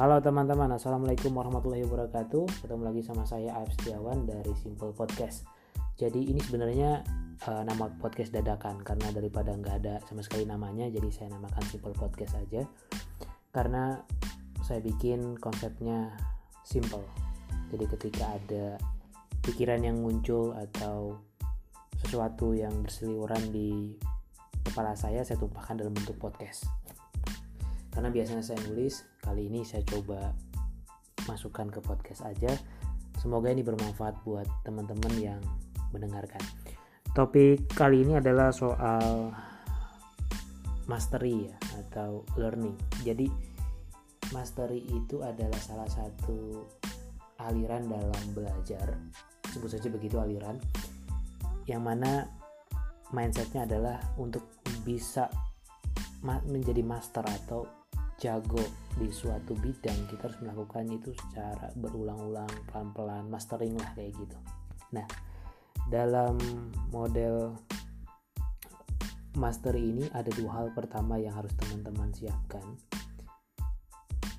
Halo 0.00 0.16
teman-teman, 0.24 0.72
Assalamualaikum 0.72 1.28
warahmatullahi 1.36 1.84
wabarakatuh. 1.84 2.64
Ketemu 2.64 2.88
lagi 2.88 3.04
sama 3.04 3.28
saya 3.28 3.52
Aif 3.60 3.76
Setiawan 3.76 4.24
dari 4.24 4.48
Simple 4.56 4.96
Podcast. 4.96 5.44
Jadi 6.00 6.24
ini 6.24 6.40
sebenarnya 6.40 7.04
uh, 7.44 7.60
nama 7.68 7.84
podcast 8.00 8.32
dadakan. 8.32 8.80
Karena 8.80 9.12
daripada 9.12 9.52
nggak 9.52 9.76
ada 9.84 10.00
sama 10.08 10.24
sekali 10.24 10.48
namanya 10.48 10.88
Jadi 10.88 11.04
saya 11.12 11.28
namakan 11.36 11.60
Simple 11.68 11.92
Podcast 11.92 12.32
aja. 12.32 12.64
Karena 13.52 14.00
saya 14.64 14.80
bikin 14.80 15.36
konsepnya 15.36 16.16
simple. 16.64 17.04
Jadi 17.68 17.84
ketika 17.92 18.40
ada 18.40 18.80
pikiran 19.44 19.84
yang 19.84 20.00
muncul 20.00 20.56
Atau 20.56 21.20
sesuatu 22.00 22.56
yang 22.56 22.72
berseliweran 22.88 23.52
di 23.52 24.00
kepala 24.64 24.96
saya 24.96 25.20
Saya 25.28 25.36
tumpahkan 25.36 25.76
dalam 25.76 25.92
bentuk 25.92 26.16
podcast 26.16 26.64
karena 27.90 28.08
biasanya 28.10 28.42
saya 28.46 28.58
nulis 28.70 29.02
kali 29.22 29.50
ini 29.50 29.66
saya 29.66 29.82
coba 29.86 30.34
masukkan 31.26 31.68
ke 31.68 31.78
podcast 31.82 32.24
aja. 32.26 32.54
Semoga 33.20 33.52
ini 33.52 33.60
bermanfaat 33.60 34.24
buat 34.24 34.48
teman-teman 34.64 35.12
yang 35.20 35.42
mendengarkan. 35.92 36.40
Topik 37.12 37.66
kali 37.74 38.06
ini 38.06 38.16
adalah 38.16 38.54
soal 38.54 39.34
mastery 40.86 41.50
ya 41.50 41.56
atau 41.86 42.24
learning. 42.38 42.78
Jadi 43.02 43.26
mastery 44.30 44.86
itu 44.90 45.20
adalah 45.20 45.58
salah 45.58 45.90
satu 45.90 46.64
aliran 47.42 47.90
dalam 47.90 48.24
belajar. 48.32 48.94
Sebut 49.50 49.70
saja 49.74 49.90
begitu 49.90 50.22
aliran. 50.22 50.56
Yang 51.66 51.82
mana 51.82 52.12
mindsetnya 53.10 53.66
adalah 53.66 53.98
untuk 54.16 54.46
bisa 54.86 55.26
menjadi 56.22 56.84
master 56.84 57.26
atau 57.26 57.79
jago 58.20 58.60
di 59.00 59.08
suatu 59.08 59.56
bidang 59.56 59.96
kita 60.12 60.28
harus 60.28 60.38
melakukan 60.44 60.84
itu 60.92 61.10
secara 61.16 61.72
berulang-ulang 61.72 62.52
pelan-pelan 62.68 63.24
mastering 63.32 63.72
lah 63.80 63.90
kayak 63.96 64.12
gitu. 64.12 64.36
Nah 64.92 65.08
dalam 65.88 66.36
model 66.92 67.56
master 69.40 69.72
ini 69.72 70.04
ada 70.12 70.28
dua 70.36 70.62
hal 70.62 70.68
pertama 70.76 71.16
yang 71.16 71.32
harus 71.32 71.50
teman-teman 71.56 72.12
siapkan. 72.12 72.62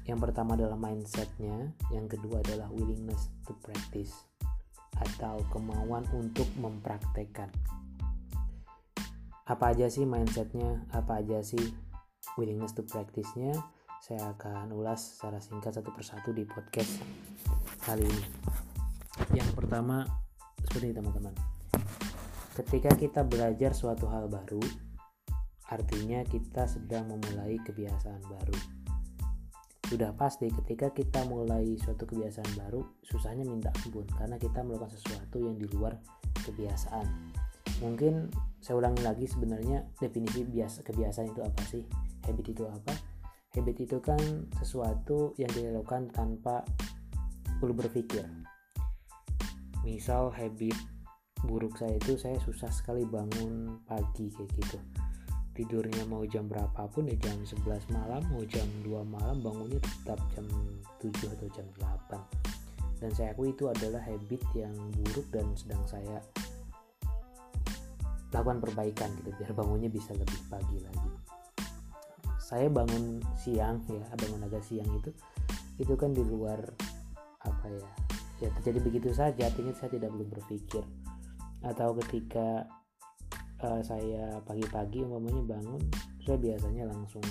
Yang 0.05 0.29
pertama 0.29 0.53
adalah 0.53 0.77
mindsetnya 0.77 1.73
yang 1.89 2.05
kedua 2.05 2.45
adalah 2.45 2.69
willingness 2.69 3.33
to 3.49 3.57
practice 3.65 4.13
atau 5.01 5.41
kemauan 5.49 6.05
untuk 6.13 6.45
mempraktekkan. 6.61 7.49
Apa 9.49 9.73
aja 9.73 9.89
sih 9.89 10.05
mindsetnya? 10.05 10.85
Apa 10.93 11.25
aja 11.25 11.41
sih 11.41 11.90
willingness 12.37 12.73
to 12.73 12.85
practice-nya 12.85 13.55
saya 14.01 14.33
akan 14.33 14.73
ulas 14.73 15.13
secara 15.13 15.37
singkat 15.37 15.77
satu 15.77 15.93
persatu 15.93 16.33
di 16.33 16.41
podcast 16.41 16.97
kali 17.85 18.01
ini. 18.01 18.25
Yang 19.37 19.53
pertama 19.53 20.09
seperti 20.65 20.89
ini 20.89 20.95
teman-teman. 20.97 21.33
Ketika 22.57 22.97
kita 22.97 23.21
belajar 23.21 23.77
suatu 23.77 24.09
hal 24.09 24.25
baru, 24.25 24.57
artinya 25.69 26.25
kita 26.25 26.65
sedang 26.65 27.13
memulai 27.13 27.61
kebiasaan 27.61 28.25
baru. 28.25 28.57
Sudah 29.85 30.15
pasti 30.17 30.49
ketika 30.49 30.89
kita 30.89 31.21
mulai 31.29 31.77
suatu 31.77 32.09
kebiasaan 32.09 32.57
baru, 32.57 32.81
susahnya 33.05 33.45
minta 33.45 33.69
ampun 33.85 34.09
karena 34.17 34.41
kita 34.41 34.65
melakukan 34.65 34.97
sesuatu 34.97 35.45
yang 35.45 35.61
di 35.61 35.69
luar 35.69 35.93
kebiasaan. 36.41 37.30
Mungkin 37.81 38.29
saya 38.61 38.77
ulangi 38.77 39.01
lagi 39.01 39.25
sebenarnya 39.25 39.89
definisi 39.97 40.45
biasa 40.45 40.85
kebiasaan 40.85 41.33
itu 41.33 41.41
apa 41.41 41.61
sih? 41.65 41.83
habit 42.21 42.53
itu 42.53 42.63
apa? 42.69 42.93
Habit 43.57 43.77
itu 43.81 43.97
kan 43.97 44.21
sesuatu 44.61 45.33
yang 45.41 45.49
dilakukan 45.51 46.13
tanpa 46.13 46.61
perlu 47.57 47.73
berpikir. 47.73 48.23
Misal 49.81 50.29
habit 50.29 50.77
buruk 51.41 51.73
saya 51.81 51.97
itu 51.97 52.13
saya 52.21 52.37
susah 52.45 52.69
sekali 52.69 53.01
bangun 53.01 53.81
pagi 53.89 54.29
kayak 54.29 54.49
gitu. 54.61 54.77
Tidurnya 55.51 56.05
mau 56.07 56.23
jam 56.29 56.47
berapapun 56.47 57.09
ya 57.11 57.17
jam 57.19 57.35
11 57.43 57.91
malam 57.91 58.23
mau 58.31 58.45
jam 58.47 58.63
2 58.85 59.03
malam 59.03 59.41
bangunnya 59.43 59.81
tetap 59.83 60.21
jam 60.31 60.45
7 61.03 61.11
atau 61.33 61.47
jam 61.51 61.67
8 61.75 62.61
dan 63.01 63.11
saya 63.17 63.33
akui 63.33 63.49
itu 63.51 63.65
adalah 63.65 63.99
habit 63.99 64.41
yang 64.53 64.71
buruk 65.01 65.25
dan 65.33 65.49
sedang 65.57 65.81
saya 65.89 66.21
lakukan 68.31 68.59
perbaikan 68.63 69.09
gitu 69.19 69.29
biar 69.35 69.51
bangunnya 69.51 69.91
bisa 69.91 70.15
lebih 70.15 70.39
pagi 70.47 70.77
lagi. 70.79 71.11
Saya 72.39 72.67
bangun 72.67 73.23
siang 73.39 73.79
ya 73.87 74.03
bangun 74.15 74.43
agak 74.43 74.63
siang 74.63 74.87
itu 74.91 75.11
itu 75.79 75.93
kan 75.95 76.11
di 76.11 76.23
luar 76.23 76.59
apa 77.43 77.67
ya 77.71 77.89
ya 78.41 78.49
terjadi 78.59 78.79
begitu 78.81 79.09
saja 79.13 79.47
artinya 79.47 79.71
saya 79.75 79.95
tidak 79.95 80.11
perlu 80.15 80.25
berpikir. 80.31 80.83
Atau 81.61 81.93
ketika 82.01 82.65
uh, 83.61 83.81
saya 83.85 84.41
pagi-pagi 84.43 85.05
umpamanya 85.05 85.59
bangun 85.59 85.81
saya 86.25 86.37
biasanya 86.37 86.89
langsung 86.89 87.23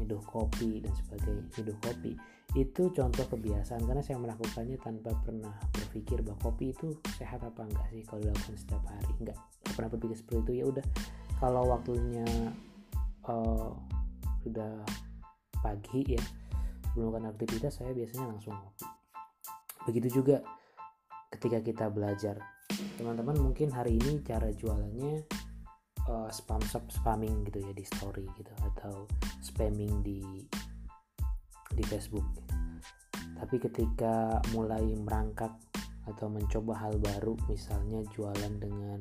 nyeduh 0.00 0.22
kopi 0.24 0.80
dan 0.80 0.92
sebagainya 0.96 1.44
nyeduh 1.60 1.76
kopi 1.84 2.12
itu 2.58 2.90
contoh 2.90 3.26
kebiasaan 3.30 3.86
karena 3.86 4.02
saya 4.02 4.18
melakukannya 4.18 4.74
tanpa 4.82 5.14
pernah 5.22 5.54
berpikir 5.70 6.18
bahwa 6.26 6.50
kopi 6.50 6.74
itu 6.74 6.98
sehat 7.14 7.46
apa 7.46 7.62
enggak 7.62 7.86
sih 7.94 8.02
kalau 8.02 8.26
dilakukan 8.26 8.56
setiap 8.58 8.82
hari. 8.90 9.12
Enggak 9.22 9.38
pernah 9.74 9.90
berpikir 9.94 10.16
seperti 10.18 10.38
itu. 10.42 10.52
Ya 10.58 10.64
udah 10.66 10.86
kalau 11.38 11.62
waktunya 11.70 12.26
uh, 13.30 13.70
sudah 14.42 14.82
pagi 15.62 16.18
ya 16.18 16.22
sebelum 16.90 17.14
melakukan 17.14 17.36
aktivitas 17.36 17.78
saya 17.78 17.92
biasanya 17.94 18.34
langsung 18.34 18.56
ngopi 18.56 18.88
begitu 19.88 20.20
juga 20.20 20.44
ketika 21.32 21.58
kita 21.62 21.86
belajar. 21.88 22.36
Teman-teman 23.00 23.38
mungkin 23.40 23.72
hari 23.72 23.96
ini 23.96 24.20
cara 24.22 24.52
jualannya 24.52 25.24
uh, 26.06 26.28
spam 26.28 26.60
spamming 26.68 27.48
gitu 27.48 27.64
ya 27.64 27.72
di 27.72 27.84
story 27.86 28.28
gitu 28.36 28.52
atau 28.60 29.08
spamming 29.40 30.04
di 30.04 30.44
di 31.74 31.84
Facebook. 31.86 32.26
Tapi 33.40 33.56
ketika 33.56 34.38
mulai 34.52 34.84
merangkak 35.00 35.54
atau 36.08 36.26
mencoba 36.28 36.76
hal 36.86 36.98
baru 36.98 37.38
misalnya 37.46 38.02
jualan 38.12 38.52
dengan 38.58 38.98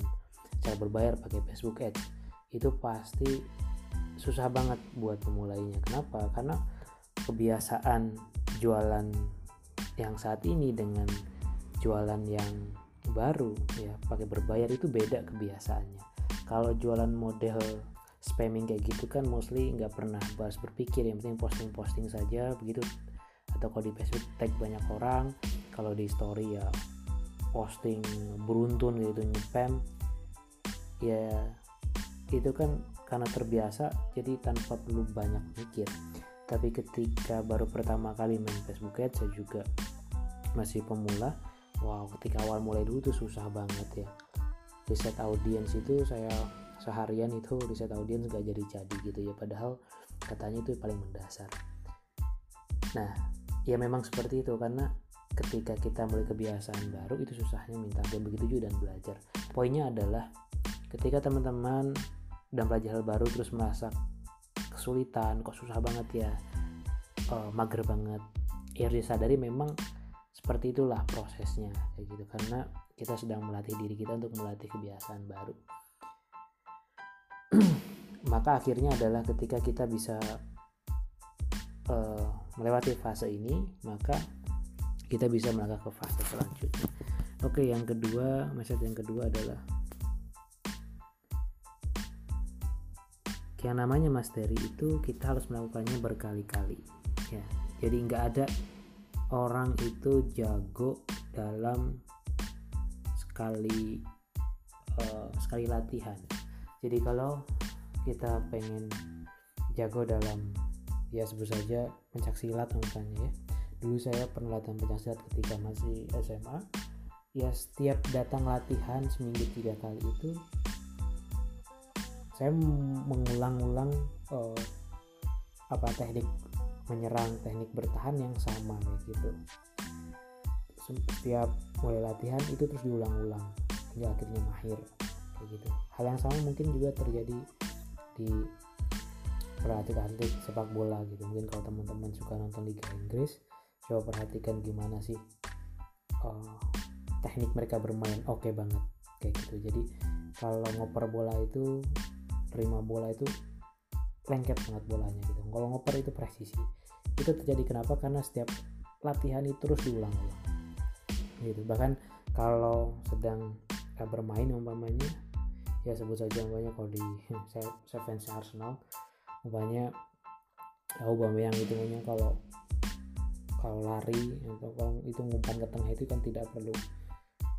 cara 0.60 0.76
berbayar 0.76 1.16
pakai 1.18 1.42
Facebook 1.50 1.80
Ads 1.82 2.04
itu 2.54 2.70
pasti 2.78 3.40
susah 4.20 4.52
banget 4.52 4.78
buat 5.00 5.22
memulainya. 5.28 5.80
Kenapa? 5.86 6.28
Karena 6.36 6.60
kebiasaan 7.24 8.16
jualan 8.60 9.08
yang 9.96 10.16
saat 10.16 10.44
ini 10.44 10.76
dengan 10.76 11.08
jualan 11.80 12.22
yang 12.28 12.54
baru 13.16 13.56
ya 13.80 13.96
pakai 14.06 14.28
berbayar 14.28 14.70
itu 14.70 14.86
beda 14.92 15.24
kebiasaannya. 15.26 16.04
Kalau 16.46 16.76
jualan 16.76 17.10
model 17.10 17.60
spamming 18.20 18.68
kayak 18.68 18.84
gitu 18.84 19.08
kan 19.08 19.24
mostly 19.24 19.72
nggak 19.76 19.96
pernah 19.96 20.22
bahas 20.36 20.60
berpikir. 20.60 21.08
Yang 21.08 21.24
penting 21.24 21.38
posting 21.40 21.70
posting 21.72 22.08
saja 22.12 22.54
begitu. 22.60 22.84
Atau 23.56 23.72
kalau 23.72 23.84
di 23.90 23.94
Facebook 23.96 24.26
tag 24.38 24.52
banyak 24.60 24.84
orang. 24.92 25.32
Kalau 25.74 25.96
di 25.96 26.06
story 26.12 26.60
ya 26.60 26.68
posting 27.50 28.04
beruntun 28.46 29.02
gitu 29.02 29.26
nyepam 29.26 29.82
ya 31.02 31.32
itu 32.30 32.52
kan 32.54 32.78
karena 33.10 33.26
terbiasa 33.26 33.90
jadi 34.14 34.38
tanpa 34.38 34.78
perlu 34.78 35.02
banyak 35.10 35.42
mikir. 35.58 35.90
Tapi 36.46 36.70
ketika 36.70 37.42
baru 37.42 37.66
pertama 37.66 38.14
kali 38.14 38.38
main 38.38 38.62
Facebook 38.70 39.02
Ads 39.02 39.26
saya 39.26 39.32
juga 39.34 39.62
masih 40.54 40.86
pemula. 40.86 41.34
Wow 41.82 42.12
ketika 42.20 42.44
awal 42.46 42.62
mulai 42.62 42.86
dulu 42.86 43.10
tuh 43.10 43.16
susah 43.16 43.50
banget 43.50 44.06
ya. 44.06 44.10
Riset 44.86 45.18
audiens 45.18 45.74
itu 45.74 46.06
saya 46.06 46.30
seharian 46.80 47.30
itu 47.36 47.60
riset 47.68 47.92
audiens 47.92 48.28
gak 48.32 48.44
jadi-jadi 48.44 48.96
gitu 49.04 49.20
ya. 49.30 49.34
Padahal 49.36 49.78
katanya 50.24 50.64
itu 50.64 50.80
paling 50.80 50.98
mendasar. 50.98 51.48
Nah 52.96 53.12
ya 53.68 53.76
memang 53.76 54.02
seperti 54.02 54.42
itu. 54.42 54.56
Karena 54.56 54.88
ketika 55.36 55.76
kita 55.78 56.08
mulai 56.10 56.26
kebiasaan 56.26 56.92
baru 56.92 57.16
itu 57.22 57.44
susahnya 57.44 57.78
minta 57.78 58.02
dan 58.08 58.22
begitu 58.24 58.46
juga 58.48 58.72
dan 58.72 58.74
belajar. 58.80 59.16
Poinnya 59.52 59.92
adalah 59.92 60.26
ketika 60.90 61.30
teman-teman 61.30 61.94
dan 62.50 62.66
belajar 62.66 63.00
hal 63.00 63.04
baru 63.06 63.28
terus 63.30 63.54
merasa 63.54 63.94
kesulitan 64.74 65.46
kok 65.46 65.54
susah 65.54 65.78
banget 65.78 66.28
ya 66.28 66.32
uh, 67.36 67.52
mager 67.54 67.84
banget. 67.86 68.24
Ya 68.74 68.88
harus 68.88 69.04
disadari 69.04 69.36
memang 69.36 69.76
seperti 70.32 70.72
itulah 70.72 71.04
prosesnya 71.06 71.70
kayak 71.96 72.08
gitu. 72.08 72.24
Karena 72.26 72.64
kita 72.96 73.16
sedang 73.20 73.44
melatih 73.44 73.76
diri 73.76 73.96
kita 73.96 74.16
untuk 74.16 74.34
melatih 74.40 74.72
kebiasaan 74.72 75.28
baru 75.28 75.79
maka 78.34 78.62
akhirnya 78.62 78.94
adalah 78.94 79.26
ketika 79.26 79.58
kita 79.58 79.90
bisa 79.90 80.18
uh, 81.90 82.30
melewati 82.62 82.94
fase 82.94 83.26
ini 83.30 83.66
maka 83.86 84.14
kita 85.10 85.26
bisa 85.26 85.50
melangkah 85.50 85.90
ke 85.90 85.92
fase 85.98 86.22
selanjutnya. 86.30 86.90
Oke 87.42 87.66
yang 87.66 87.88
kedua 87.88 88.54
message 88.54 88.86
yang 88.86 88.94
kedua 88.94 89.26
adalah 89.26 89.58
yang 93.60 93.76
namanya 93.76 94.08
mastery 94.08 94.56
itu 94.56 95.04
kita 95.04 95.36
harus 95.36 95.50
melakukannya 95.50 95.98
berkali-kali 96.00 96.80
ya. 97.34 97.44
Jadi 97.82 97.98
nggak 98.06 98.24
ada 98.34 98.46
orang 99.34 99.74
itu 99.82 100.30
jago 100.38 101.04
dalam 101.34 101.98
sekali 103.18 104.04
uh, 105.00 105.30
sekali 105.40 105.66
latihan 105.66 106.18
jadi 106.80 106.98
kalau 107.04 107.44
kita 108.08 108.40
pengen 108.48 108.88
jago 109.76 110.08
dalam 110.08 110.56
ya 111.12 111.26
sebut 111.28 111.50
saja 111.50 111.90
pencak 112.14 112.36
silat 112.38 112.70
misalnya 112.72 113.28
ya. 113.28 113.32
Dulu 113.80 113.96
saya 113.96 114.28
pernah 114.28 114.60
latihan 114.60 114.76
pencak 114.80 115.00
silat 115.00 115.20
ketika 115.32 115.56
masih 115.64 116.08
SMA 116.24 116.58
ya 117.38 117.50
setiap 117.54 118.00
datang 118.10 118.44
latihan 118.48 119.06
seminggu 119.14 119.46
tiga 119.54 119.78
kali 119.78 120.02
itu 120.02 120.34
saya 122.34 122.56
mengulang-ulang 123.06 123.92
uh, 124.32 124.62
apa 125.70 125.88
teknik 126.00 126.26
menyerang 126.88 127.30
teknik 127.46 127.70
bertahan 127.76 128.16
yang 128.18 128.34
sama 128.40 128.80
kayak 128.82 129.00
gitu. 129.14 129.30
Setiap 130.90 131.52
mulai 131.86 132.02
latihan 132.02 132.42
itu 132.50 132.66
terus 132.66 132.82
diulang-ulang 132.82 133.44
hingga 133.94 134.10
akhirnya 134.16 134.42
mahir 134.50 134.80
kayak 135.40 135.50
gitu. 135.56 135.68
Hal 135.96 136.04
yang 136.12 136.20
sama 136.20 136.38
mungkin 136.44 136.76
juga 136.76 136.92
terjadi 136.92 137.38
di 138.20 138.30
atlet-atlet 139.64 140.32
sepak 140.44 140.72
bola 140.72 141.04
gitu. 141.08 141.24
Mungkin 141.28 141.48
kalau 141.52 141.64
teman-teman 141.68 142.12
suka 142.16 142.36
nonton 142.36 142.68
Liga 142.68 142.84
Inggris 142.96 143.40
coba 143.88 144.14
perhatikan 144.14 144.62
gimana 144.62 145.02
sih 145.02 145.18
uh, 146.24 146.58
teknik 147.24 147.52
mereka 147.56 147.80
bermain. 147.82 148.22
Oke 148.28 148.50
okay 148.50 148.52
banget 148.56 148.84
kayak 149.20 149.34
gitu. 149.46 149.56
Jadi 149.68 149.82
kalau 150.40 150.64
ngoper 150.80 151.12
bola 151.12 151.34
itu 151.44 151.84
terima 152.52 152.80
bola 152.80 153.12
itu 153.12 153.28
lengket 154.30 154.60
banget 154.70 154.84
bolanya 154.88 155.22
gitu. 155.26 155.42
Kalau 155.50 155.68
ngoper 155.74 155.96
itu 156.00 156.12
presisi. 156.14 156.60
Itu 157.20 157.36
terjadi 157.36 157.64
kenapa? 157.66 158.00
Karena 158.00 158.24
setiap 158.24 158.48
latihan 159.04 159.44
itu 159.44 159.58
terus 159.60 159.82
diulang-ulang. 159.84 160.44
Gitu. 161.44 161.62
Bahkan 161.68 161.92
kalau 162.38 162.96
sedang 163.10 163.58
uh, 164.00 164.08
bermain 164.08 164.48
umpamanya 164.54 165.08
ya 165.88 165.94
sebut 165.96 166.20
saja 166.20 166.44
umpamanya 166.44 166.72
kalau 166.76 166.90
di 166.92 167.04
saya, 167.52 167.70
saya 167.88 168.02
fans 168.04 168.28
Arsenal 168.32 168.76
umpamanya 169.48 169.94
tahu 171.00 171.16
yang 171.38 171.54
itu 171.56 171.74
namanya 171.78 172.02
kalau 172.04 172.32
kalau 173.60 173.80
lari 173.84 174.40
atau 174.58 174.72
kalau 174.76 174.94
itu 175.04 175.20
ngumpan 175.20 175.56
ke 175.60 175.68
tengah 175.68 175.90
itu 175.92 176.04
kan 176.08 176.20
tidak 176.24 176.46
perlu 176.52 176.74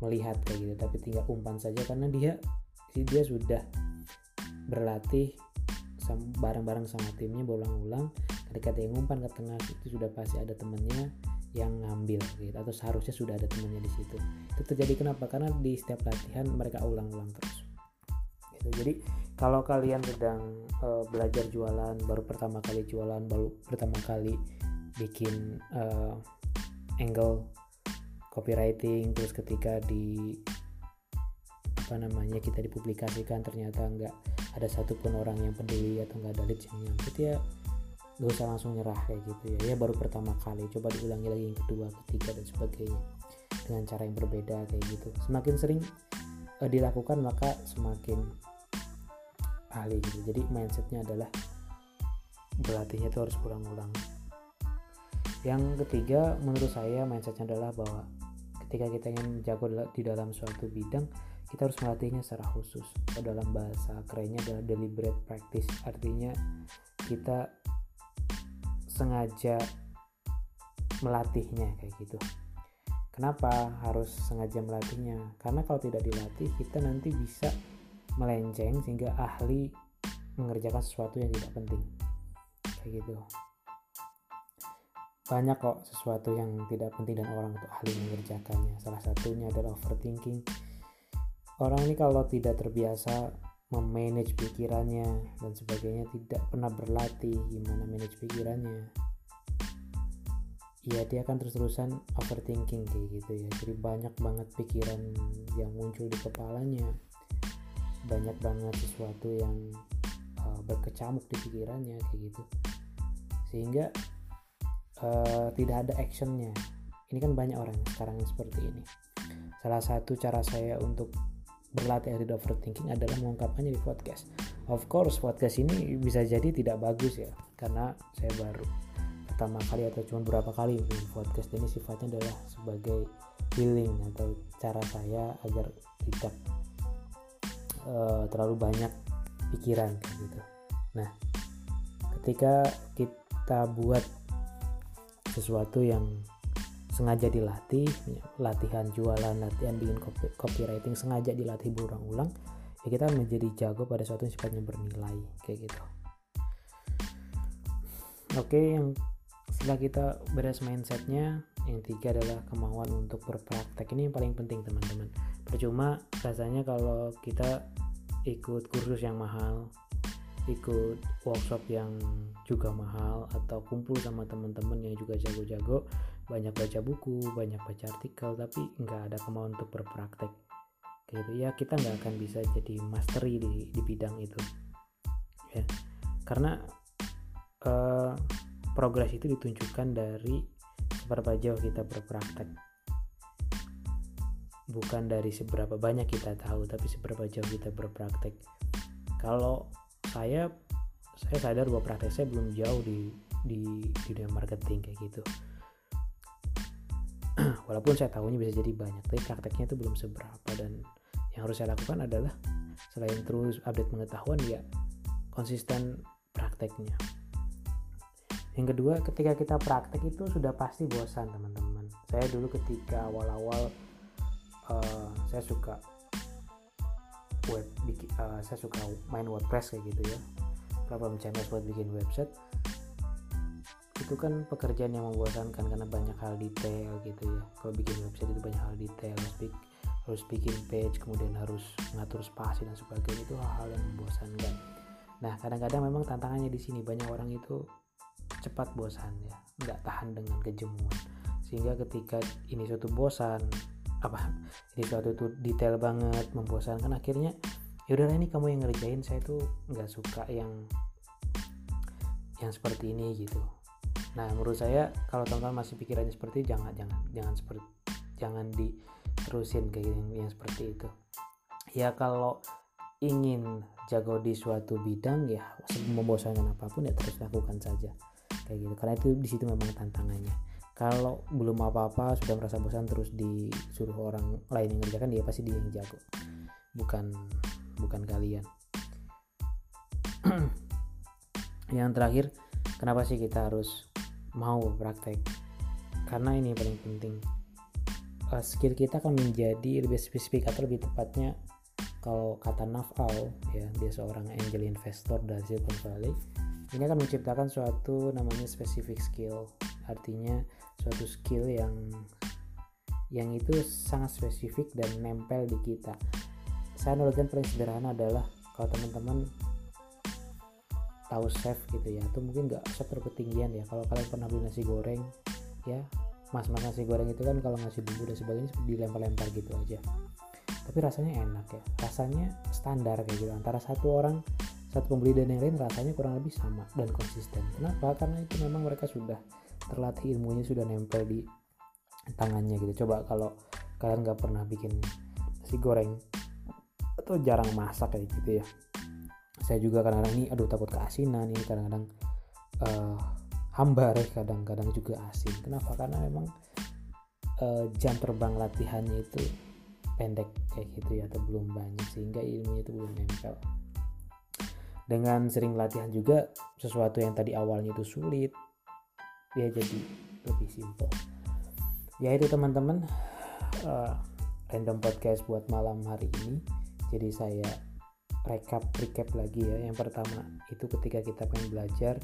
melihat 0.01 0.35
kayak 0.49 0.59
gitu 0.65 0.73
tapi 0.77 0.97
tinggal 0.97 1.23
umpan 1.29 1.61
saja 1.61 1.81
karena 1.85 2.09
dia 2.09 2.33
dia 2.91 3.23
sudah 3.23 3.61
berlatih 4.67 5.31
bareng-bareng 6.19 6.87
sama 6.89 7.07
timnya 7.15 7.45
berulang-ulang. 7.45 8.11
Ketika 8.51 8.75
dia 8.75 8.91
ngumpan 8.91 9.23
ke 9.23 9.29
tengah 9.31 9.55
itu 9.63 9.95
sudah 9.95 10.11
pasti 10.11 10.35
ada 10.35 10.51
temennya 10.51 11.07
yang 11.55 11.71
ngambil 11.83 12.19
gitu 12.39 12.55
atau 12.55 12.71
seharusnya 12.71 13.15
sudah 13.15 13.33
ada 13.39 13.47
temennya 13.47 13.79
di 13.79 13.91
situ. 13.95 14.17
Itu 14.59 14.63
terjadi 14.75 15.07
kenapa? 15.07 15.31
Karena 15.31 15.47
di 15.63 15.79
setiap 15.79 16.03
latihan 16.03 16.47
mereka 16.51 16.83
ulang-ulang 16.83 17.31
terus 17.31 17.60
gitu. 18.61 18.69
Jadi 18.85 18.93
kalau 19.35 19.65
kalian 19.65 20.05
sedang 20.05 20.69
uh, 20.85 21.01
belajar 21.09 21.49
jualan 21.49 21.97
baru 22.05 22.21
pertama 22.21 22.61
kali 22.61 22.85
jualan 22.85 23.25
baru 23.25 23.49
pertama 23.65 23.97
kali 24.05 24.37
bikin 25.01 25.57
uh, 25.73 26.13
angle 27.01 27.49
copywriting 28.29 29.11
terus 29.17 29.33
ketika 29.33 29.81
di 29.89 30.37
apa 31.91 31.99
namanya 31.99 32.39
kita 32.39 32.63
dipublikasikan 32.63 33.43
ternyata 33.43 33.83
nggak 33.83 34.13
ada 34.55 34.67
satupun 34.69 35.17
orang 35.17 35.35
yang 35.41 35.51
peduli 35.57 35.99
atau 35.99 36.21
nggak 36.21 36.37
ada 36.37 36.43
leads 36.47 36.69
yang 36.71 36.79
nyangkut 36.87 37.15
ya 37.19 37.35
gak 38.21 38.37
usah 38.37 38.53
langsung 38.53 38.77
nyerah 38.77 38.99
kayak 39.09 39.25
gitu 39.25 39.57
ya. 39.57 39.73
Ya 39.73 39.75
baru 39.75 39.97
pertama 39.97 40.37
kali 40.45 40.69
coba 40.69 40.93
diulangi 40.93 41.25
lagi 41.25 41.43
yang 41.49 41.57
kedua 41.65 41.87
ketiga 42.05 42.37
dan 42.37 42.45
sebagainya 42.45 42.99
dengan 43.65 43.83
cara 43.89 44.01
yang 44.05 44.13
berbeda 44.13 44.57
kayak 44.69 44.83
gitu. 44.93 45.09
Semakin 45.25 45.55
sering 45.57 45.81
uh, 46.61 46.69
dilakukan 46.69 47.17
maka 47.25 47.57
semakin 47.65 48.21
ahli 49.73 49.97
gitu. 50.03 50.27
Jadi 50.27 50.41
mindsetnya 50.51 51.03
adalah 51.03 51.29
berlatihnya 52.61 53.09
itu 53.09 53.19
harus 53.19 53.35
ulang-ulang 53.41 53.89
yang 55.41 55.73
ketiga 55.85 56.37
menurut 56.45 56.69
saya 56.69 57.01
mindsetnya 57.01 57.49
adalah 57.49 57.73
bahwa 57.73 58.05
ketika 58.65 58.85
kita 58.93 59.07
ingin 59.09 59.41
jago 59.41 59.65
di 59.89 60.01
dalam 60.05 60.29
suatu 60.37 60.69
bidang 60.69 61.09
kita 61.49 61.67
harus 61.67 61.77
melatihnya 61.83 62.21
secara 62.23 62.47
khusus. 62.55 62.85
Dalam 63.19 63.49
bahasa 63.51 63.99
kerennya 64.07 64.39
adalah 64.47 64.63
deliberate 64.63 65.19
practice. 65.27 65.67
Artinya 65.83 66.31
kita 67.03 67.51
sengaja 68.87 69.59
melatihnya 71.03 71.75
kayak 71.81 71.91
gitu. 71.99 72.15
Kenapa 73.11 73.75
harus 73.83 74.13
sengaja 74.31 74.63
melatihnya? 74.63 75.19
Karena 75.43 75.65
kalau 75.67 75.83
tidak 75.83 76.07
dilatih 76.07 76.47
kita 76.55 76.79
nanti 76.79 77.11
bisa 77.11 77.51
melenceng 78.19 78.83
sehingga 78.83 79.15
ahli 79.15 79.71
mengerjakan 80.35 80.83
sesuatu 80.83 81.19
yang 81.19 81.31
tidak 81.35 81.51
penting. 81.55 81.81
Kayak 82.81 82.91
gitu. 83.03 83.15
Banyak 85.31 85.57
kok 85.63 85.87
sesuatu 85.87 86.35
yang 86.35 86.59
tidak 86.67 86.91
penting 86.99 87.23
dan 87.23 87.27
orang 87.31 87.55
itu 87.55 87.67
ahli 87.71 87.91
mengerjakannya. 88.03 88.75
Salah 88.83 88.99
satunya 88.99 89.47
adalah 89.47 89.77
overthinking. 89.79 90.43
Orang 91.61 91.85
ini 91.87 91.95
kalau 91.95 92.25
tidak 92.27 92.59
terbiasa 92.59 93.31
memanage 93.71 94.35
pikirannya 94.35 95.07
dan 95.39 95.51
sebagainya 95.55 96.03
tidak 96.11 96.43
pernah 96.51 96.67
berlatih 96.67 97.39
gimana 97.47 97.87
manage 97.87 98.19
pikirannya 98.19 98.91
ya 100.89 101.05
dia 101.05 101.21
akan 101.21 101.37
terus-terusan 101.37 101.93
overthinking 102.17 102.89
kayak 102.89 103.07
gitu 103.13 103.31
ya. 103.45 103.49
Jadi 103.61 103.73
banyak 103.77 104.13
banget 104.17 104.47
pikiran 104.57 104.99
yang 105.53 105.69
muncul 105.77 106.09
di 106.09 106.17
kepalanya 106.17 106.89
banyak 108.07 108.37
banget 108.41 108.73
sesuatu 108.77 109.29
yang 109.37 109.53
uh, 110.41 110.61
berkecamuk 110.65 111.25
di 111.29 111.35
pikirannya 111.47 111.97
kayak 112.09 112.21
gitu. 112.31 112.41
Sehingga 113.51 113.85
uh, 115.03 115.49
tidak 115.53 115.87
ada 115.87 115.93
actionnya. 116.01 116.53
Ini 117.11 117.19
kan 117.19 117.35
banyak 117.35 117.57
orang 117.59 117.75
sekarang 117.91 118.15
yang 118.17 118.29
seperti 118.29 118.59
ini. 118.63 118.83
Salah 119.61 119.83
satu 119.83 120.15
cara 120.17 120.41
saya 120.41 120.79
untuk 120.79 121.11
berlatih 121.71 122.15
dari 122.15 122.27
overthinking 122.27 122.91
adalah 122.91 123.15
mengungkapkannya 123.19 123.75
di 123.75 123.81
podcast. 123.83 124.27
Of 124.67 124.87
course 124.87 125.19
podcast 125.19 125.59
ini 125.59 125.99
bisa 125.99 126.23
jadi 126.23 126.51
tidak 126.51 126.79
bagus 126.79 127.19
ya 127.19 127.31
karena 127.59 127.91
saya 128.15 128.31
baru 128.39 128.63
pertama 129.27 129.59
kali 129.67 129.87
atau 129.87 130.03
cuma 130.07 130.23
beberapa 130.23 130.51
kali 130.51 130.79
podcast. 131.11 131.51
Ini 131.51 131.67
sifatnya 131.67 132.17
adalah 132.17 132.35
sebagai 132.47 132.99
healing 133.55 133.91
atau 134.13 134.35
cara 134.59 134.79
saya 134.91 135.35
agar 135.43 135.67
tidak 136.07 136.33
uh, 137.87 138.25
terlalu 138.29 138.55
banyak 138.57 138.91
pikiran 139.55 139.95
gitu. 139.99 140.39
Nah, 140.95 141.09
ketika 142.21 142.67
kita 142.95 143.67
buat 143.71 144.03
sesuatu 145.31 145.79
yang 145.81 146.03
sengaja 146.91 147.31
dilatih 147.31 147.87
latihan 148.37 148.85
jualan 148.91 149.35
latihan 149.39 149.75
bikin 149.79 149.95
copy, 149.97 150.27
copywriting 150.35 150.91
sengaja 150.91 151.31
dilatih 151.31 151.71
berulang-ulang 151.71 152.27
ya 152.83 152.87
kita 152.91 153.07
menjadi 153.15 153.47
jago 153.55 153.87
pada 153.87 154.03
suatu 154.03 154.27
yang 154.27 154.33
sifatnya 154.35 154.61
bernilai 154.61 155.17
kayak 155.47 155.65
gitu 155.65 155.81
oke 158.35 158.59
yang 158.59 158.91
setelah 159.55 159.77
kita 159.79 160.05
beres 160.35 160.59
mindsetnya 160.59 161.47
yang 161.69 161.79
tiga 161.85 162.13
adalah 162.15 162.41
kemauan 162.49 162.89
untuk 163.05 163.21
berpraktek. 163.25 163.89
Ini 163.93 164.09
yang 164.09 164.15
paling 164.15 164.33
penting 164.33 164.65
teman-teman. 164.65 165.09
Percuma 165.45 165.99
rasanya 166.21 166.65
kalau 166.65 167.13
kita 167.21 167.65
ikut 168.25 168.69
kursus 168.69 169.01
yang 169.01 169.17
mahal 169.17 169.69
ikut 170.49 170.97
workshop 171.21 171.61
yang 171.69 171.93
juga 172.49 172.73
mahal 172.73 173.29
atau 173.29 173.61
kumpul 173.61 173.93
sama 174.01 174.25
teman-teman 174.25 174.81
yang 174.81 174.97
juga 174.97 175.13
jago-jago 175.21 175.85
banyak 176.25 176.53
baca 176.55 176.79
buku 176.81 177.21
banyak 177.35 177.61
baca 177.61 177.85
artikel 177.91 178.33
tapi 178.33 178.61
nggak 178.81 179.01
ada 179.11 179.17
kemauan 179.21 179.53
untuk 179.53 179.69
berpraktek. 179.69 180.31
Gitu. 181.11 181.43
Ya 181.43 181.51
kita 181.53 181.75
nggak 181.77 182.01
akan 182.01 182.13
bisa 182.17 182.39
jadi 182.55 182.79
mastery 182.87 183.37
di, 183.37 183.53
di 183.69 183.81
bidang 183.83 184.15
itu. 184.17 184.39
Ya. 185.51 185.67
Karena 186.23 186.55
uh, 187.67 188.15
progres 188.71 189.11
itu 189.11 189.27
ditunjukkan 189.27 189.87
dari 189.91 190.39
seberapa 191.01 191.33
jauh 191.41 191.59
kita 191.59 191.81
berpraktek 191.83 192.49
bukan 194.71 195.11
dari 195.11 195.29
seberapa 195.35 195.75
banyak 195.75 196.07
kita 196.07 196.39
tahu 196.39 196.63
tapi 196.65 196.87
seberapa 196.87 197.27
jauh 197.27 197.45
kita 197.45 197.69
berpraktek. 197.75 198.33
Kalau 199.19 199.67
saya 200.09 200.49
saya 201.19 201.37
sadar 201.37 201.69
bahwa 201.69 201.83
praktek 201.83 202.09
saya 202.09 202.25
belum 202.31 202.55
jauh 202.55 202.81
di 202.81 203.11
di 203.45 203.61
dunia 204.07 204.31
marketing 204.31 204.79
kayak 204.81 204.97
gitu. 205.03 205.21
Walaupun 207.67 207.93
saya 207.93 208.09
tahunya 208.09 208.37
bisa 208.39 208.51
jadi 208.63 208.71
banyak 208.73 209.03
tapi 209.05 209.21
prakteknya 209.21 209.63
itu 209.69 209.75
belum 209.77 209.93
seberapa. 209.99 210.49
Dan 210.55 210.81
yang 211.35 211.43
harus 211.45 211.59
saya 211.59 211.75
lakukan 211.75 212.07
adalah 212.07 212.33
selain 212.95 213.21
terus 213.27 213.61
update 213.67 213.91
pengetahuan 213.93 214.39
ya 214.49 214.59
konsisten 215.31 216.01
prakteknya 216.33 216.91
yang 218.59 218.67
kedua 218.67 218.99
ketika 218.99 219.31
kita 219.31 219.55
praktek 219.55 220.03
itu 220.03 220.27
sudah 220.27 220.51
pasti 220.51 220.83
bosan 220.83 221.31
teman-teman. 221.31 221.87
Saya 222.11 222.27
dulu 222.27 222.51
ketika 222.51 223.07
awal-awal 223.07 223.71
uh, 224.67 225.07
saya 225.31 225.39
suka 225.39 225.79
web 227.47 227.65
uh, 228.19 228.43
saya 228.43 228.57
suka 228.59 228.79
main 229.07 229.23
WordPress 229.23 229.71
kayak 229.71 229.87
gitu 229.95 230.03
ya. 230.11 230.19
Platform 230.91 231.15
CMS 231.15 231.47
buat 231.47 231.63
bikin 231.63 231.87
website. 231.95 232.31
Itu 234.03 234.19
kan 234.19 234.43
pekerjaan 234.51 234.91
yang 234.91 235.07
membosankan 235.15 235.71
karena 235.71 235.87
banyak 235.87 236.17
hal 236.19 236.35
detail 236.35 236.91
gitu 237.07 237.23
ya. 237.31 237.41
Kalau 237.63 237.71
bikin 237.71 237.95
website 238.03 238.29
itu 238.35 238.41
banyak 238.43 238.61
hal 238.67 238.75
detail 238.75 239.15
harus, 239.15 239.35
bik 239.39 239.53
harus 240.03 240.23
bikin 240.27 240.55
page 240.67 240.99
kemudian 240.99 241.31
harus 241.39 241.63
ngatur 241.95 242.19
spasi 242.19 242.67
dan 242.67 242.75
sebagainya. 242.75 243.23
Itu 243.23 243.39
hal-hal 243.39 243.71
yang 243.71 243.83
membosankan. 243.95 244.53
Nah 245.23 245.39
kadang-kadang 245.39 245.87
memang 245.87 246.03
tantangannya 246.03 246.51
di 246.51 246.59
sini. 246.59 246.83
Banyak 246.83 247.07
orang 247.07 247.31
itu 247.31 247.63
cepat 248.41 248.73
bosan 248.73 249.13
ya 249.23 249.37
nggak 249.61 249.79
tahan 249.85 250.17
dengan 250.17 250.37
kejemuan. 250.41 250.97
Sehingga 251.45 251.77
ketika 251.85 252.17
ini 252.49 252.65
suatu 252.65 252.89
bosan 252.91 253.39
apa 254.01 254.33
ini 254.73 254.83
suatu 254.89 255.13
itu 255.13 255.25
detail 255.45 255.77
banget 255.77 256.25
membosankan 256.33 256.89
akhirnya 256.89 257.37
yaudah 257.85 258.09
ini 258.09 258.25
kamu 258.33 258.57
yang 258.57 258.61
ngerjain 258.65 259.01
saya 259.05 259.21
tuh 259.21 259.45
nggak 259.69 259.89
suka 259.89 260.25
yang 260.25 260.49
yang 262.41 262.49
seperti 262.49 262.97
ini 262.97 263.13
gitu. 263.13 263.37
Nah 264.17 264.25
menurut 264.33 264.57
saya 264.57 264.89
kalau 265.05 265.23
teman-teman 265.29 265.61
masih 265.61 265.77
pikirannya 265.77 266.09
seperti 266.09 266.41
jangan 266.41 266.73
jangan 266.73 266.97
jangan 267.13 267.33
seperti 267.37 267.63
jangan 268.17 268.45
diterusin 268.57 269.69
kayak 269.69 269.85
yang, 269.93 270.25
yang 270.25 270.29
seperti 270.29 270.73
itu. 270.73 270.89
Ya 271.77 271.93
kalau 271.93 272.41
ingin 273.01 273.65
jago 273.89 274.21
di 274.21 274.33
suatu 274.33 274.77
bidang 274.81 275.29
ya 275.29 275.41
membosankan 275.93 276.53
apa 276.57 276.69
pun 276.69 276.85
ya 276.85 276.93
terus 276.93 277.17
lakukan 277.17 277.57
saja 277.57 277.91
kayak 278.47 278.59
gitu. 278.67 278.73
Karena 278.77 278.93
itu 278.97 279.09
di 279.17 279.27
situ 279.29 279.43
memang 279.45 279.71
tantangannya. 279.75 280.33
Kalau 280.75 281.21
belum 281.29 281.61
apa-apa 281.61 282.17
sudah 282.17 282.35
merasa 282.41 282.57
bosan 282.57 282.89
terus 282.89 283.13
disuruh 283.13 283.93
orang 284.11 284.41
lain 284.49 284.73
yang 284.73 284.79
ngerjakan 284.81 285.09
dia 285.13 285.21
pasti 285.21 285.41
dia 285.45 285.55
yang 285.55 285.69
jago. 285.69 285.97
Bukan 286.73 287.13
bukan 287.77 288.01
kalian. 288.07 288.45
Yang 291.71 291.89
terakhir 291.95 292.25
kenapa 292.77 293.07
sih 293.07 293.15
kita 293.15 293.47
harus 293.47 293.87
mau 294.35 294.59
praktek? 294.75 295.17
Karena 296.05 296.35
ini 296.35 296.51
paling 296.51 296.77
penting. 296.83 297.15
Uh, 298.31 298.43
skill 298.43 298.75
kita 298.75 298.99
akan 298.99 299.15
menjadi 299.15 299.83
lebih 299.83 299.99
spesifik 299.99 300.51
atau 300.51 300.63
lebih 300.67 300.83
tepatnya 300.83 301.35
kalau 302.01 302.39
kata 302.41 302.65
Nafal 302.65 303.29
ya 303.53 303.67
dia 303.77 303.91
seorang 303.93 304.25
angel 304.31 304.65
investor 304.65 305.19
dari 305.21 305.43
Silicon 305.45 305.77
Valley 305.83 306.13
ini 306.71 306.83
akan 306.87 307.03
menciptakan 307.03 307.51
suatu 307.51 308.15
namanya 308.15 308.47
specific 308.47 308.99
skill. 309.03 309.51
Artinya 309.91 310.39
suatu 310.79 311.03
skill 311.03 311.51
yang 311.51 311.73
yang 313.11 313.35
itu 313.35 313.59
sangat 313.67 314.15
spesifik 314.15 314.71
dan 314.71 314.87
nempel 315.03 315.43
di 315.43 315.59
kita. 315.67 315.91
Saya 316.79 316.95
analogikan 316.95 317.27
paling 317.27 317.43
sederhana 317.43 317.91
adalah 317.91 318.23
kalau 318.55 318.71
teman-teman 318.71 319.27
tahu 321.11 321.27
chef 321.43 321.59
gitu 321.75 321.99
ya 321.99 322.01
atau 322.07 322.23
mungkin 322.23 322.47
nggak 322.47 322.63
chef 322.71 322.87
terketinggian 322.87 323.51
ya. 323.51 323.67
Kalau 323.67 323.83
kalian 323.91 324.07
pernah 324.07 324.27
beli 324.31 324.47
nasi 324.47 324.63
goreng 324.63 325.03
ya 325.67 325.83
mas-mas 326.31 326.63
nasi 326.63 326.87
goreng 326.87 327.11
itu 327.11 327.21
kan 327.27 327.43
kalau 327.43 327.59
ngasih 327.59 327.83
bumbu 327.83 328.07
dan 328.07 328.15
sebagainya 328.15 328.51
dilempar-lempar 328.63 329.27
gitu 329.35 329.51
aja. 329.59 329.79
Tapi 330.47 330.77
rasanya 330.79 331.19
enak 331.19 331.47
ya. 331.51 331.63
Rasanya 331.83 332.25
standar 332.55 333.03
kayak 333.03 333.19
gitu. 333.19 333.31
Antara 333.35 333.59
satu 333.59 333.91
orang 333.91 334.23
satu 334.71 334.95
pembeli 334.95 335.11
dan 335.11 335.27
yang 335.27 335.43
lain 335.43 335.55
rasanya 335.59 335.91
kurang 335.91 336.23
lebih 336.23 336.31
sama 336.31 336.63
dan 336.79 336.87
konsisten. 336.95 337.43
Kenapa? 337.59 337.91
Karena 337.99 338.23
itu 338.23 338.39
memang 338.39 338.63
mereka 338.63 338.87
sudah 338.87 339.19
terlatih 339.67 340.15
ilmunya 340.15 340.47
sudah 340.47 340.63
nempel 340.63 341.03
di 341.03 341.19
tangannya 342.15 342.55
gitu. 342.55 342.87
Coba 342.87 343.03
kalau 343.03 343.35
kalian 343.77 344.07
nggak 344.07 344.19
pernah 344.19 344.47
bikin 344.47 344.71
nasi 345.43 345.59
goreng 345.59 345.99
atau 346.95 347.19
jarang 347.19 347.51
masak 347.51 347.99
kayak 347.99 348.07
gitu 348.15 348.39
ya. 348.39 348.45
Saya 349.43 349.59
juga 349.59 349.83
kadang-kadang 349.83 350.15
ini 350.15 350.25
aduh 350.31 350.47
takut 350.47 350.71
keasinan. 350.71 351.27
Ini 351.35 351.43
kadang-kadang 351.43 351.83
uh, 352.63 352.95
hambar 353.59 353.99
ya 353.99 354.07
kadang-kadang 354.23 354.71
juga 354.71 355.03
asin. 355.11 355.35
Kenapa? 355.43 355.75
Karena 355.75 355.99
memang 356.07 356.31
uh, 357.43 357.67
jam 357.75 357.99
terbang 357.99 358.39
latihannya 358.39 359.03
itu 359.03 359.19
pendek 359.99 360.31
kayak 360.55 360.71
gitu 360.79 360.91
ya 360.97 361.03
atau 361.11 361.19
belum 361.27 361.51
banyak 361.51 361.87
sehingga 361.91 362.23
ilmunya 362.23 362.63
itu 362.63 362.71
belum 362.71 362.91
nempel 362.95 363.35
dengan 364.91 365.31
sering 365.31 365.55
latihan 365.55 365.87
juga 365.87 366.27
sesuatu 366.59 366.99
yang 366.99 367.15
tadi 367.15 367.31
awalnya 367.31 367.71
itu 367.71 367.87
sulit 367.87 368.35
dia 369.31 369.47
jadi 369.47 369.79
lebih 370.27 370.49
simpel. 370.51 370.91
Ya 372.03 372.11
itu 372.11 372.27
teman-teman 372.27 372.83
uh, 373.63 373.95
random 374.51 374.83
podcast 374.83 375.23
buat 375.31 375.47
malam 375.47 375.79
hari 375.87 376.11
ini. 376.27 376.43
Jadi 376.91 377.07
saya 377.15 377.47
recap 378.27 378.67
recap 378.75 379.07
lagi 379.15 379.47
ya. 379.47 379.71
Yang 379.71 379.87
pertama 379.87 380.27
itu 380.51 380.67
ketika 380.67 380.99
kita 380.99 381.23
pengen 381.31 381.47
belajar 381.55 381.95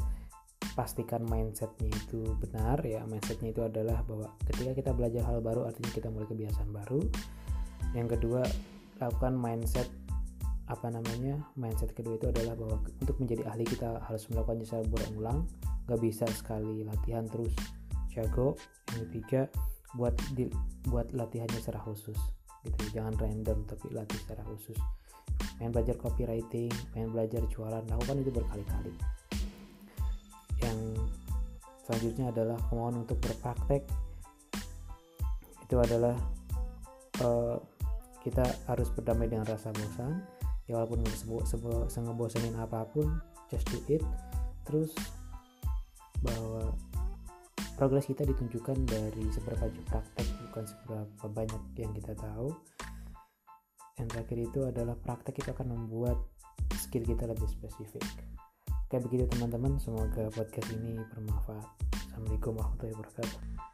pastikan 0.80 1.28
mindsetnya 1.28 1.92
itu 1.92 2.24
benar 2.40 2.80
ya. 2.88 3.04
Mindsetnya 3.04 3.52
itu 3.52 3.68
adalah 3.68 4.00
bahwa 4.08 4.32
ketika 4.48 4.72
kita 4.72 4.92
belajar 4.96 5.28
hal 5.28 5.44
baru 5.44 5.68
artinya 5.68 5.92
kita 5.92 6.08
mulai 6.08 6.32
kebiasaan 6.32 6.72
baru. 6.72 7.04
Yang 7.92 8.16
kedua 8.16 8.48
lakukan 9.04 9.36
mindset 9.36 9.92
apa 10.68 10.92
namanya 10.92 11.40
mindset 11.56 11.96
kedua 11.96 12.20
itu 12.20 12.28
adalah 12.28 12.52
bahwa 12.60 12.84
untuk 13.00 13.16
menjadi 13.24 13.48
ahli 13.48 13.64
kita 13.64 14.04
harus 14.04 14.28
melakukannya 14.28 14.68
secara 14.68 14.84
berulang 14.84 15.48
nggak 15.88 16.02
bisa 16.04 16.28
sekali 16.36 16.84
latihan 16.84 17.24
terus 17.32 17.56
jago 18.12 18.60
yang 18.92 19.00
ketiga 19.08 19.42
buat 19.96 20.12
di, 20.36 20.52
buat 20.92 21.08
latihannya 21.16 21.64
secara 21.64 21.80
khusus 21.80 22.20
gitu. 22.68 23.00
Jangan 23.00 23.16
random 23.16 23.64
tapi 23.64 23.96
latih 23.96 24.20
secara 24.20 24.44
khusus. 24.44 24.76
Pengen 25.56 25.72
belajar 25.72 25.96
copywriting 25.96 26.72
pengen 26.92 27.10
belajar 27.16 27.42
jualan 27.48 27.84
lakukan 27.88 28.18
itu 28.20 28.32
berkali-kali. 28.36 28.94
Yang 30.60 30.80
selanjutnya 31.88 32.26
adalah 32.36 32.60
kemauan 32.68 33.08
untuk 33.08 33.18
berpraktek. 33.24 33.88
Itu 35.64 35.80
adalah 35.80 36.16
uh, 37.24 37.56
kita 38.28 38.44
harus 38.68 38.92
berdamai 38.92 39.32
dengan 39.32 39.48
rasa 39.48 39.72
bosan 39.72 40.37
ya 40.68 40.80
walaupun 40.80 41.04
sengebosenin 41.88 42.56
apa 42.60 42.88
pun 42.92 43.08
just 43.48 43.68
do 43.72 43.80
it. 43.88 44.04
Terus 44.68 44.92
bahwa 46.20 46.76
progres 47.80 48.08
kita 48.08 48.28
ditunjukkan 48.28 48.78
dari 48.84 49.24
seberapa 49.32 49.72
praktek 49.88 50.28
bukan 50.52 50.64
seberapa 50.68 51.26
banyak 51.32 51.64
yang 51.80 51.92
kita 51.96 52.14
tahu. 52.20 52.52
Yang 53.98 54.08
terakhir 54.14 54.38
itu 54.38 54.60
adalah 54.68 54.96
praktek 55.00 55.42
itu 55.42 55.50
akan 55.50 55.74
membuat 55.74 56.20
skill 56.78 57.02
kita 57.08 57.26
lebih 57.26 57.48
spesifik. 57.50 58.04
Oke 58.88 59.04
begitu 59.04 59.26
teman-teman. 59.32 59.80
Semoga 59.82 60.30
podcast 60.32 60.68
ini 60.76 61.00
bermanfaat. 61.16 61.66
Assalamualaikum 62.12 62.56
warahmatullahi 62.56 62.96
wabarakatuh 62.96 63.67